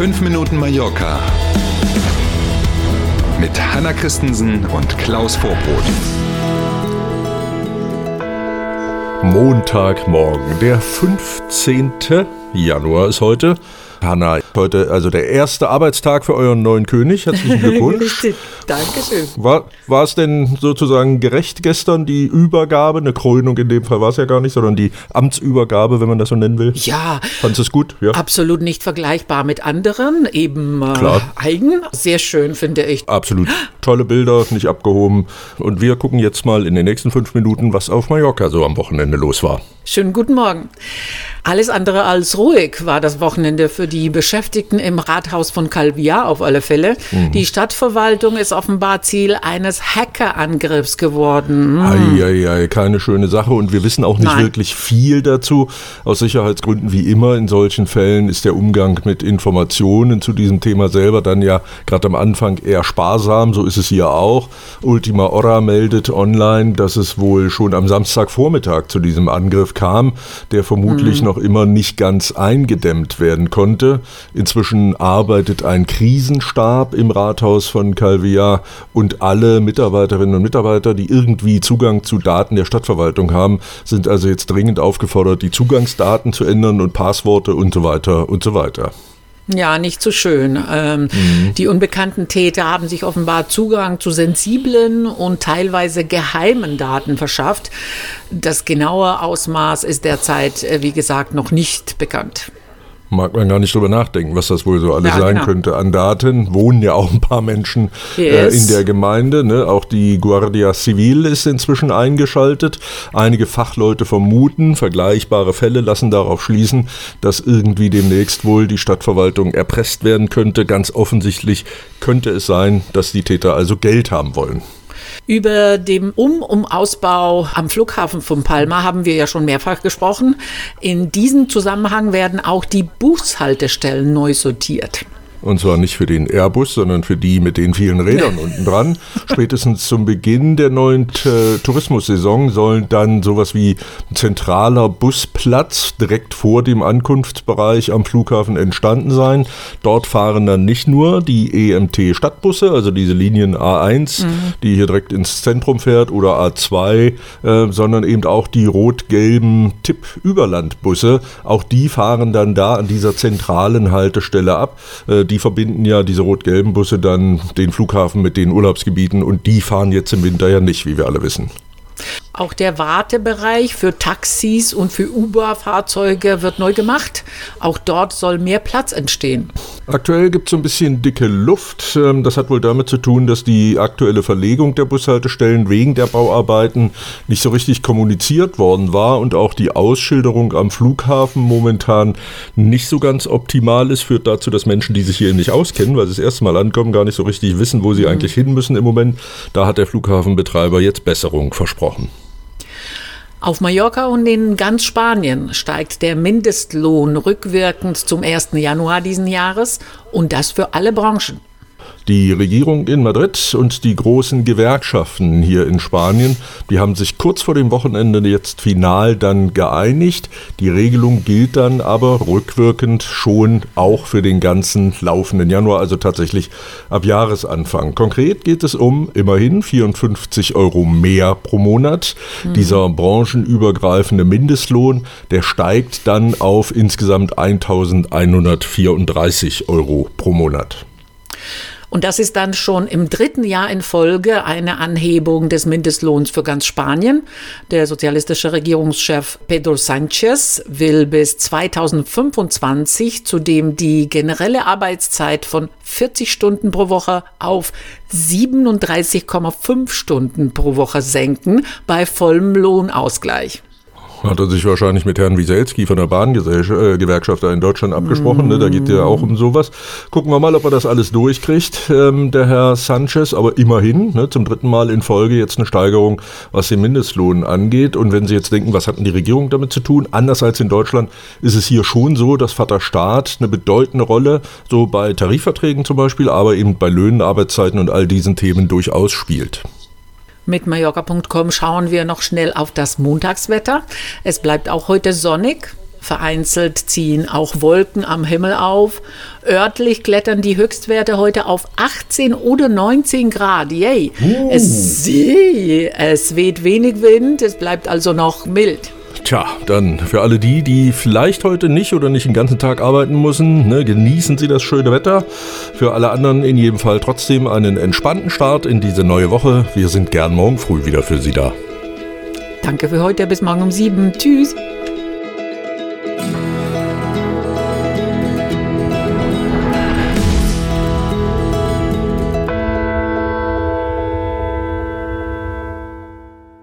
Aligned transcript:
5 0.00 0.22
Minuten 0.22 0.56
Mallorca 0.56 1.20
mit 3.38 3.50
Hanna 3.60 3.92
Christensen 3.92 4.64
und 4.64 4.96
Klaus 4.96 5.36
Vorbrot. 5.36 5.84
Montagmorgen, 9.22 10.58
der 10.58 10.80
15. 10.80 11.92
Januar 12.54 13.08
ist 13.08 13.20
heute. 13.20 13.56
Hanna, 14.00 14.38
heute 14.56 14.90
also 14.90 15.10
der 15.10 15.28
erste 15.28 15.68
Arbeitstag 15.68 16.24
für 16.24 16.34
euren 16.34 16.62
neuen 16.62 16.86
König. 16.86 17.26
Herzlichen 17.26 17.58
Glückwunsch. 17.60 18.26
Dankeschön. 18.66 19.26
War, 19.36 19.66
war 19.86 20.04
es 20.04 20.14
denn 20.14 20.56
sozusagen 20.60 21.20
gerecht 21.20 21.62
gestern, 21.62 22.06
die 22.06 22.24
Übergabe? 22.24 22.98
Eine 22.98 23.12
Krönung 23.12 23.56
in 23.58 23.68
dem 23.68 23.84
Fall 23.84 24.00
war 24.00 24.10
es 24.10 24.16
ja 24.16 24.24
gar 24.24 24.40
nicht, 24.40 24.52
sondern 24.52 24.76
die 24.76 24.92
Amtsübergabe, 25.12 26.00
wenn 26.00 26.08
man 26.08 26.18
das 26.18 26.28
so 26.28 26.36
nennen 26.36 26.58
will. 26.58 26.72
Ja. 26.74 27.20
Fandest 27.40 27.58
du 27.58 27.62
es 27.62 27.70
gut? 27.70 27.96
Ja. 28.00 28.12
Absolut 28.12 28.60
nicht 28.60 28.82
vergleichbar 28.82 29.44
mit 29.44 29.64
anderen, 29.64 30.28
eben 30.32 30.82
äh, 30.82 31.20
eigen. 31.36 31.82
Sehr 31.92 32.18
schön, 32.18 32.54
finde 32.54 32.84
ich. 32.84 33.08
Absolut 33.08 33.48
tolle 33.80 34.04
Bilder, 34.04 34.46
nicht 34.50 34.66
abgehoben. 34.66 35.26
Und 35.58 35.80
wir 35.80 35.96
gucken 35.96 36.18
jetzt 36.18 36.44
mal 36.44 36.66
in 36.66 36.74
den 36.74 36.84
nächsten 36.84 37.10
fünf 37.10 37.34
Minuten, 37.34 37.72
was 37.72 37.90
auf 37.90 38.08
Mallorca 38.08 38.48
so 38.48 38.64
am 38.64 38.76
Wochenende 38.76 39.16
los 39.16 39.42
war. 39.42 39.60
Schönen 39.84 40.12
guten 40.12 40.34
Morgen. 40.34 40.68
Alles 41.42 41.70
andere 41.70 42.04
als 42.04 42.36
ruhig 42.38 42.84
war 42.84 43.00
das 43.00 43.18
Wochenende 43.18 43.68
für 43.68 43.88
die 43.88 44.10
Beschäftigten 44.10 44.49
im 44.56 44.98
Rathaus 44.98 45.50
von 45.50 45.70
Calvia 45.70 46.24
auf 46.24 46.42
alle 46.42 46.60
Fälle. 46.60 46.96
Mhm. 47.10 47.32
Die 47.32 47.46
Stadtverwaltung 47.46 48.36
ist 48.36 48.52
offenbar 48.52 49.02
Ziel 49.02 49.36
eines 49.40 49.96
Hackerangriffs 49.96 50.96
geworden. 50.96 51.78
Eieiei, 51.78 52.68
keine 52.68 53.00
schöne 53.00 53.28
Sache 53.28 53.52
und 53.52 53.72
wir 53.72 53.82
wissen 53.82 54.04
auch 54.04 54.18
nicht 54.18 54.32
Nein. 54.32 54.44
wirklich 54.44 54.74
viel 54.74 55.22
dazu. 55.22 55.68
Aus 56.04 56.20
Sicherheitsgründen 56.20 56.92
wie 56.92 57.10
immer 57.10 57.36
in 57.36 57.48
solchen 57.48 57.86
Fällen 57.86 58.28
ist 58.28 58.44
der 58.44 58.54
Umgang 58.56 59.00
mit 59.04 59.22
Informationen 59.22 60.20
zu 60.20 60.32
diesem 60.32 60.60
Thema 60.60 60.88
selber 60.88 61.22
dann 61.22 61.42
ja 61.42 61.60
gerade 61.86 62.08
am 62.08 62.14
Anfang 62.14 62.58
eher 62.58 62.84
sparsam. 62.84 63.54
So 63.54 63.64
ist 63.64 63.76
es 63.76 63.88
hier 63.88 64.10
auch. 64.10 64.48
Ultima 64.82 65.24
Hora 65.24 65.60
meldet 65.60 66.10
online, 66.10 66.72
dass 66.72 66.96
es 66.96 67.18
wohl 67.18 67.50
schon 67.50 67.74
am 67.74 67.88
Samstagvormittag 67.88 68.88
zu 68.88 68.98
diesem 68.98 69.28
Angriff 69.28 69.74
kam, 69.74 70.12
der 70.52 70.64
vermutlich 70.64 71.22
noch 71.22 71.36
immer 71.36 71.66
nicht 71.66 71.96
ganz 71.96 72.32
eingedämmt 72.32 73.20
werden 73.20 73.50
konnte. 73.50 74.00
Inzwischen 74.34 74.96
arbeitet 74.96 75.64
ein 75.64 75.86
Krisenstab 75.86 76.94
im 76.94 77.10
Rathaus 77.10 77.66
von 77.66 77.94
Calvia 77.94 78.62
und 78.92 79.22
alle 79.22 79.60
Mitarbeiterinnen 79.60 80.34
und 80.34 80.42
Mitarbeiter, 80.42 80.94
die 80.94 81.10
irgendwie 81.10 81.60
Zugang 81.60 82.02
zu 82.04 82.18
Daten 82.18 82.56
der 82.56 82.64
Stadtverwaltung 82.64 83.32
haben, 83.32 83.60
sind 83.84 84.06
also 84.06 84.28
jetzt 84.28 84.46
dringend 84.46 84.78
aufgefordert, 84.78 85.42
die 85.42 85.50
Zugangsdaten 85.50 86.32
zu 86.32 86.44
ändern 86.44 86.80
und 86.80 86.92
Passworte 86.92 87.54
und 87.54 87.74
so 87.74 87.82
weiter 87.82 88.28
und 88.28 88.44
so 88.44 88.54
weiter. 88.54 88.92
Ja, 89.54 89.78
nicht 89.78 90.00
so 90.00 90.12
schön. 90.12 90.62
Ähm, 90.70 91.08
Die 91.56 91.66
unbekannten 91.66 92.28
Täter 92.28 92.64
haben 92.64 92.88
sich 92.88 93.04
offenbar 93.04 93.48
Zugang 93.48 93.98
zu 93.98 94.10
sensiblen 94.10 95.06
und 95.06 95.40
teilweise 95.40 96.04
geheimen 96.04 96.76
Daten 96.76 97.16
verschafft. 97.16 97.70
Das 98.30 98.64
genaue 98.64 99.20
Ausmaß 99.20 99.84
ist 99.84 100.04
derzeit, 100.04 100.62
äh, 100.62 100.82
wie 100.82 100.92
gesagt, 100.92 101.34
noch 101.34 101.50
nicht 101.50 101.98
bekannt. 101.98 102.52
Mag 103.12 103.34
man 103.34 103.48
gar 103.48 103.58
nicht 103.58 103.74
drüber 103.74 103.88
nachdenken, 103.88 104.36
was 104.36 104.46
das 104.46 104.64
wohl 104.66 104.78
so 104.78 104.94
alles 104.94 105.10
Ja, 105.12 105.18
sein 105.18 105.34
genau. 105.34 105.44
könnte 105.46 105.76
an 105.76 105.90
Daten. 105.90 106.54
Wohnen 106.54 106.80
ja 106.80 106.94
auch 106.94 107.10
ein 107.12 107.20
paar 107.20 107.42
Menschen 107.42 107.90
äh, 108.16 108.44
Yes. 108.44 108.54
in 108.54 108.68
der 108.72 108.84
Gemeinde. 108.84 109.42
Ne? 109.42 109.66
Auch 109.66 109.84
die 109.84 110.18
Guardia 110.18 110.72
Civil 110.72 111.24
ist 111.26 111.44
inzwischen 111.46 111.90
eingeschaltet. 111.90 112.78
Einige 113.12 113.46
Fachleute 113.46 114.04
vermuten, 114.04 114.76
vergleichbare 114.76 115.52
Fälle 115.52 115.80
lassen 115.80 116.12
darauf 116.12 116.42
schließen, 116.44 116.88
dass 117.20 117.40
irgendwie 117.40 117.90
demnächst 117.90 118.44
wohl 118.44 118.68
die 118.68 118.78
Stadtverwaltung 118.78 119.54
erpresst 119.54 120.04
werden 120.04 120.28
könnte. 120.28 120.64
Ganz 120.64 120.92
offensichtlich 120.92 121.64
könnte 121.98 122.30
es 122.30 122.46
sein, 122.46 122.82
dass 122.92 123.10
die 123.10 123.22
Täter 123.24 123.54
also 123.56 123.76
Geld 123.76 124.12
haben 124.12 124.36
wollen. 124.36 124.62
Über 125.26 125.78
den 125.78 126.10
Um- 126.10 126.42
um 126.42 126.64
Ausbau 126.66 127.48
am 127.54 127.70
Flughafen 127.70 128.20
von 128.20 128.42
Palma 128.42 128.82
haben 128.82 129.04
wir 129.04 129.14
ja 129.14 129.26
schon 129.26 129.44
mehrfach 129.44 129.82
gesprochen. 129.82 130.36
In 130.80 131.12
diesem 131.12 131.48
Zusammenhang 131.48 132.12
werden 132.12 132.40
auch 132.40 132.64
die 132.64 132.82
Bushaltestellen 132.82 134.12
neu 134.12 134.34
sortiert. 134.34 135.04
Und 135.42 135.60
zwar 135.60 135.76
nicht 135.76 135.96
für 135.96 136.06
den 136.06 136.26
Airbus, 136.26 136.74
sondern 136.74 137.02
für 137.02 137.16
die 137.16 137.40
mit 137.40 137.56
den 137.56 137.74
vielen 137.74 138.00
Rädern 138.00 138.38
unten 138.42 138.64
dran. 138.64 138.98
Spätestens 139.30 139.88
zum 139.88 140.04
Beginn 140.04 140.56
der 140.56 140.70
neuen 140.70 141.08
äh, 141.24 141.58
Tourismussaison 141.62 142.50
sollen 142.50 142.86
dann 142.88 143.22
sowas 143.22 143.54
wie 143.54 143.76
ein 144.10 144.16
zentraler 144.16 144.88
Busplatz 144.88 145.96
direkt 145.96 146.34
vor 146.34 146.62
dem 146.62 146.82
Ankunftsbereich 146.82 147.92
am 147.92 148.04
Flughafen 148.04 148.56
entstanden 148.56 149.10
sein. 149.10 149.46
Dort 149.82 150.06
fahren 150.06 150.46
dann 150.46 150.64
nicht 150.64 150.88
nur 150.88 151.22
die 151.22 151.70
EMT 151.70 152.16
Stadtbusse, 152.16 152.70
also 152.70 152.90
diese 152.90 153.12
Linien 153.12 153.56
A1, 153.56 154.24
die 154.62 154.74
hier 154.74 154.86
direkt 154.86 155.12
ins 155.12 155.42
Zentrum 155.42 155.78
fährt, 155.78 156.10
oder 156.10 156.40
A2, 156.40 157.12
äh, 157.42 157.72
sondern 157.72 158.04
eben 158.04 158.24
auch 158.24 158.46
die 158.46 158.66
rot-gelben 158.66 159.72
Tipp-Überlandbusse. 159.82 161.20
Auch 161.44 161.62
die 161.62 161.88
fahren 161.88 162.32
dann 162.32 162.54
da 162.54 162.74
an 162.74 162.88
dieser 162.88 163.16
zentralen 163.16 163.92
Haltestelle 163.92 164.56
ab. 164.56 164.78
Äh, 165.06 165.24
die 165.30 165.38
verbinden 165.38 165.84
ja 165.84 166.02
diese 166.02 166.22
rot-gelben 166.22 166.72
Busse 166.72 166.98
dann 166.98 167.40
den 167.56 167.72
Flughafen 167.72 168.22
mit 168.22 168.36
den 168.36 168.50
Urlaubsgebieten 168.50 169.22
und 169.22 169.46
die 169.46 169.60
fahren 169.60 169.92
jetzt 169.92 170.12
im 170.12 170.22
Winter 170.22 170.48
ja 170.48 170.60
nicht, 170.60 170.86
wie 170.86 170.98
wir 170.98 171.06
alle 171.06 171.22
wissen. 171.22 171.50
Auch 172.40 172.54
der 172.54 172.78
Wartebereich 172.78 173.74
für 173.74 173.98
Taxis 173.98 174.72
und 174.72 174.90
für 174.90 175.10
Uber-Fahrzeuge 175.10 176.40
wird 176.40 176.58
neu 176.58 176.72
gemacht. 176.72 177.22
Auch 177.58 177.76
dort 177.76 178.14
soll 178.14 178.38
mehr 178.38 178.60
Platz 178.60 178.92
entstehen. 178.92 179.50
Aktuell 179.86 180.30
gibt 180.30 180.48
es 180.48 180.52
so 180.52 180.56
ein 180.56 180.62
bisschen 180.62 181.02
dicke 181.02 181.26
Luft. 181.26 181.98
Ähm, 182.00 182.22
Das 182.22 182.38
hat 182.38 182.48
wohl 182.48 182.62
damit 182.62 182.88
zu 182.88 182.96
tun, 182.96 183.26
dass 183.26 183.44
die 183.44 183.78
aktuelle 183.78 184.22
Verlegung 184.22 184.74
der 184.74 184.86
Bushaltestellen 184.86 185.68
wegen 185.68 185.94
der 185.94 186.06
Bauarbeiten 186.06 186.92
nicht 187.28 187.42
so 187.42 187.50
richtig 187.50 187.82
kommuniziert 187.82 188.58
worden 188.58 188.94
war 188.94 189.20
und 189.20 189.34
auch 189.34 189.52
die 189.52 189.72
Ausschilderung 189.72 190.54
am 190.54 190.70
Flughafen 190.70 191.42
momentan 191.42 192.14
nicht 192.56 192.88
so 192.88 193.00
ganz 193.00 193.26
optimal 193.26 193.90
ist. 193.90 194.00
Führt 194.00 194.26
dazu, 194.26 194.48
dass 194.48 194.64
Menschen, 194.64 194.94
die 194.94 195.02
sich 195.02 195.18
hier 195.18 195.34
nicht 195.34 195.50
auskennen, 195.50 195.94
weil 195.94 196.06
sie 196.06 196.14
das 196.14 196.24
erste 196.24 196.44
Mal 196.44 196.56
ankommen, 196.56 196.90
gar 196.90 197.04
nicht 197.04 197.16
so 197.16 197.24
richtig 197.24 197.58
wissen, 197.58 197.84
wo 197.84 197.92
sie 197.92 198.06
eigentlich 198.06 198.32
hin 198.32 198.54
müssen 198.54 198.76
im 198.76 198.84
Moment. 198.84 199.18
Da 199.52 199.66
hat 199.66 199.76
der 199.76 199.86
Flughafenbetreiber 199.86 200.80
jetzt 200.80 201.04
Besserung 201.04 201.52
versprochen. 201.52 202.08
Auf 203.42 203.62
Mallorca 203.62 204.04
und 204.04 204.26
in 204.26 204.58
ganz 204.58 204.84
Spanien 204.84 205.54
steigt 205.54 206.02
der 206.02 206.14
Mindestlohn 206.14 207.16
rückwirkend 207.16 207.96
zum 207.96 208.22
1. 208.22 208.50
Januar 208.52 209.00
diesen 209.00 209.26
Jahres 209.26 209.78
und 210.12 210.34
das 210.34 210.50
für 210.50 210.74
alle 210.74 210.92
Branchen. 210.92 211.40
Die 212.10 212.32
Regierung 212.32 212.88
in 212.88 213.04
Madrid 213.04 213.54
und 213.56 213.84
die 213.84 213.94
großen 213.94 214.44
Gewerkschaften 214.44 215.44
hier 215.44 215.68
in 215.68 215.78
Spanien, 215.78 216.36
die 216.68 216.80
haben 216.80 216.96
sich 216.96 217.18
kurz 217.18 217.40
vor 217.40 217.54
dem 217.54 217.70
Wochenende 217.70 218.18
jetzt 218.28 218.62
final 218.62 219.14
dann 219.14 219.54
geeinigt. 219.54 220.28
Die 220.58 220.70
Regelung 220.70 221.24
gilt 221.24 221.56
dann 221.56 221.80
aber 221.80 222.26
rückwirkend 222.26 223.04
schon 223.04 223.62
auch 223.76 224.06
für 224.06 224.22
den 224.22 224.40
ganzen 224.40 224.92
laufenden 225.00 225.50
Januar, 225.50 225.78
also 225.78 225.94
tatsächlich 225.94 226.50
ab 226.88 227.04
Jahresanfang. 227.04 227.94
Konkret 227.94 228.42
geht 228.42 228.64
es 228.64 228.74
um 228.74 229.12
immerhin 229.14 229.62
54 229.62 230.56
Euro 230.56 230.84
mehr 230.84 231.36
pro 231.36 231.58
Monat. 231.58 232.16
Dieser 232.56 232.88
branchenübergreifende 232.88 234.24
Mindestlohn, 234.24 235.06
der 235.30 235.42
steigt 235.42 236.08
dann 236.08 236.34
auf 236.40 236.74
insgesamt 236.74 237.38
1134 237.38 239.68
Euro 239.68 240.08
pro 240.16 240.32
Monat. 240.32 240.86
Und 241.90 242.04
das 242.04 242.18
ist 242.20 242.36
dann 242.36 242.54
schon 242.54 242.86
im 242.86 243.10
dritten 243.10 243.42
Jahr 243.44 243.68
in 243.68 243.82
Folge 243.82 244.44
eine 244.44 244.78
Anhebung 244.78 245.48
des 245.48 245.66
Mindestlohns 245.66 246.30
für 246.30 246.44
ganz 246.44 246.64
Spanien. 246.64 247.24
Der 247.72 247.88
sozialistische 247.88 248.52
Regierungschef 248.52 249.38
Pedro 249.48 249.72
Sánchez 249.74 250.62
will 250.66 251.04
bis 251.06 251.36
2025 251.38 253.26
zudem 253.26 253.74
die 253.74 254.08
generelle 254.08 254.66
Arbeitszeit 254.66 255.44
von 255.44 255.68
40 255.82 256.30
Stunden 256.30 256.70
pro 256.70 256.88
Woche 256.88 257.24
auf 257.40 257.72
37,5 258.12 259.90
Stunden 259.90 260.54
pro 260.54 260.76
Woche 260.76 261.02
senken 261.02 261.66
bei 261.88 262.06
vollem 262.06 262.54
Lohnausgleich. 262.54 263.62
Hat 264.22 264.38
er 264.38 264.50
sich 264.50 264.64
wahrscheinlich 264.66 265.06
mit 265.06 265.18
Herrn 265.18 265.38
Wieselski 265.38 265.86
von 265.86 265.96
der 265.96 266.06
Bahngewerkschaft 266.06 267.42
da 267.42 267.52
in 267.52 267.60
Deutschland 267.60 267.94
abgesprochen. 267.94 268.48
Ne? 268.48 268.58
Da 268.58 268.68
geht 268.68 268.88
ja 268.88 269.02
auch 269.04 269.22
um 269.22 269.36
sowas. 269.36 269.70
Gucken 270.10 270.30
wir 270.30 270.38
mal, 270.38 270.54
ob 270.54 270.64
er 270.64 270.70
das 270.70 270.84
alles 270.84 271.10
durchkriegt, 271.10 271.90
ähm, 271.90 272.30
der 272.30 272.46
Herr 272.46 272.76
Sanchez. 272.76 273.32
Aber 273.32 273.56
immerhin, 273.56 274.12
ne, 274.12 274.28
zum 274.28 274.44
dritten 274.44 274.68
Mal 274.68 274.90
in 274.90 275.00
Folge 275.00 275.36
jetzt 275.36 275.56
eine 275.56 275.66
Steigerung, 275.66 276.20
was 276.52 276.68
den 276.68 276.82
Mindestlohn 276.82 277.44
angeht. 277.44 277.96
Und 277.96 278.12
wenn 278.12 278.26
Sie 278.26 278.34
jetzt 278.34 278.52
denken, 278.52 278.74
was 278.74 278.86
hat 278.86 278.98
denn 278.98 279.04
die 279.04 279.10
Regierung 279.10 279.48
damit 279.48 279.72
zu 279.72 279.80
tun? 279.80 280.06
Anders 280.10 280.42
als 280.42 280.60
in 280.60 280.68
Deutschland 280.68 281.10
ist 281.40 281.54
es 281.54 281.66
hier 281.66 281.82
schon 281.82 282.14
so, 282.14 282.36
dass 282.36 282.52
Vater 282.52 282.80
Staat 282.80 283.38
eine 283.40 283.48
bedeutende 283.48 284.04
Rolle 284.04 284.42
so 284.68 284.86
bei 284.86 285.14
Tarifverträgen 285.14 285.86
zum 285.86 285.96
Beispiel, 285.96 286.28
aber 286.28 286.56
eben 286.56 286.76
bei 286.76 286.90
Löhnen, 286.90 287.22
Arbeitszeiten 287.22 287.78
und 287.78 287.88
all 287.88 288.06
diesen 288.06 288.36
Themen 288.36 288.68
durchaus 288.68 289.12
spielt. 289.12 289.62
Mit 290.50 290.66
Mallorca.com 290.66 291.52
schauen 291.52 291.92
wir 291.92 292.04
noch 292.04 292.22
schnell 292.22 292.52
auf 292.52 292.72
das 292.72 292.98
Montagswetter. 292.98 293.84
Es 294.24 294.40
bleibt 294.40 294.68
auch 294.68 294.88
heute 294.88 295.12
sonnig. 295.12 295.76
Vereinzelt 296.00 296.76
ziehen 296.76 297.28
auch 297.28 297.60
Wolken 297.60 298.04
am 298.04 298.24
Himmel 298.24 298.54
auf. 298.54 299.00
Örtlich 299.46 300.02
klettern 300.02 300.42
die 300.42 300.56
Höchstwerte 300.56 301.18
heute 301.18 301.46
auf 301.46 301.68
18 301.76 302.34
oder 302.34 302.68
19 302.68 303.30
Grad. 303.30 303.70
Yay! 303.70 304.10
Uh. 304.20 304.50
Es, 304.50 305.06
es 305.06 306.34
weht 306.34 306.64
wenig 306.64 307.00
Wind, 307.00 307.42
es 307.42 307.54
bleibt 307.54 307.86
also 307.86 308.12
noch 308.12 308.44
mild. 308.44 308.90
Tja, 309.30 309.46
dann 309.64 310.00
für 310.00 310.22
alle 310.22 310.40
die, 310.40 310.62
die 310.62 310.90
vielleicht 310.90 311.44
heute 311.44 311.68
nicht 311.68 311.92
oder 311.92 312.08
nicht 312.08 312.26
den 312.26 312.32
ganzen 312.32 312.58
Tag 312.58 312.80
arbeiten 312.80 313.22
müssen, 313.22 313.68
ne, 313.68 313.84
genießen 313.84 314.36
Sie 314.38 314.48
das 314.48 314.60
schöne 314.60 314.90
Wetter. 314.90 315.24
Für 315.72 315.94
alle 315.94 316.10
anderen 316.10 316.42
in 316.42 316.56
jedem 316.56 316.80
Fall 316.80 316.98
trotzdem 316.98 317.46
einen 317.46 317.76
entspannten 317.76 318.28
Start 318.28 318.66
in 318.66 318.80
diese 318.80 319.04
neue 319.04 319.30
Woche. 319.30 319.66
Wir 319.76 319.88
sind 319.88 320.10
gern 320.10 320.34
morgen 320.34 320.58
früh 320.58 320.84
wieder 320.84 321.04
für 321.04 321.18
Sie 321.18 321.30
da. 321.30 321.52
Danke 322.64 322.88
für 322.88 323.04
heute, 323.04 323.24
bis 323.28 323.40
morgen 323.40 323.62
um 323.62 323.70
sieben. 323.70 324.10
Tschüss. 324.18 324.52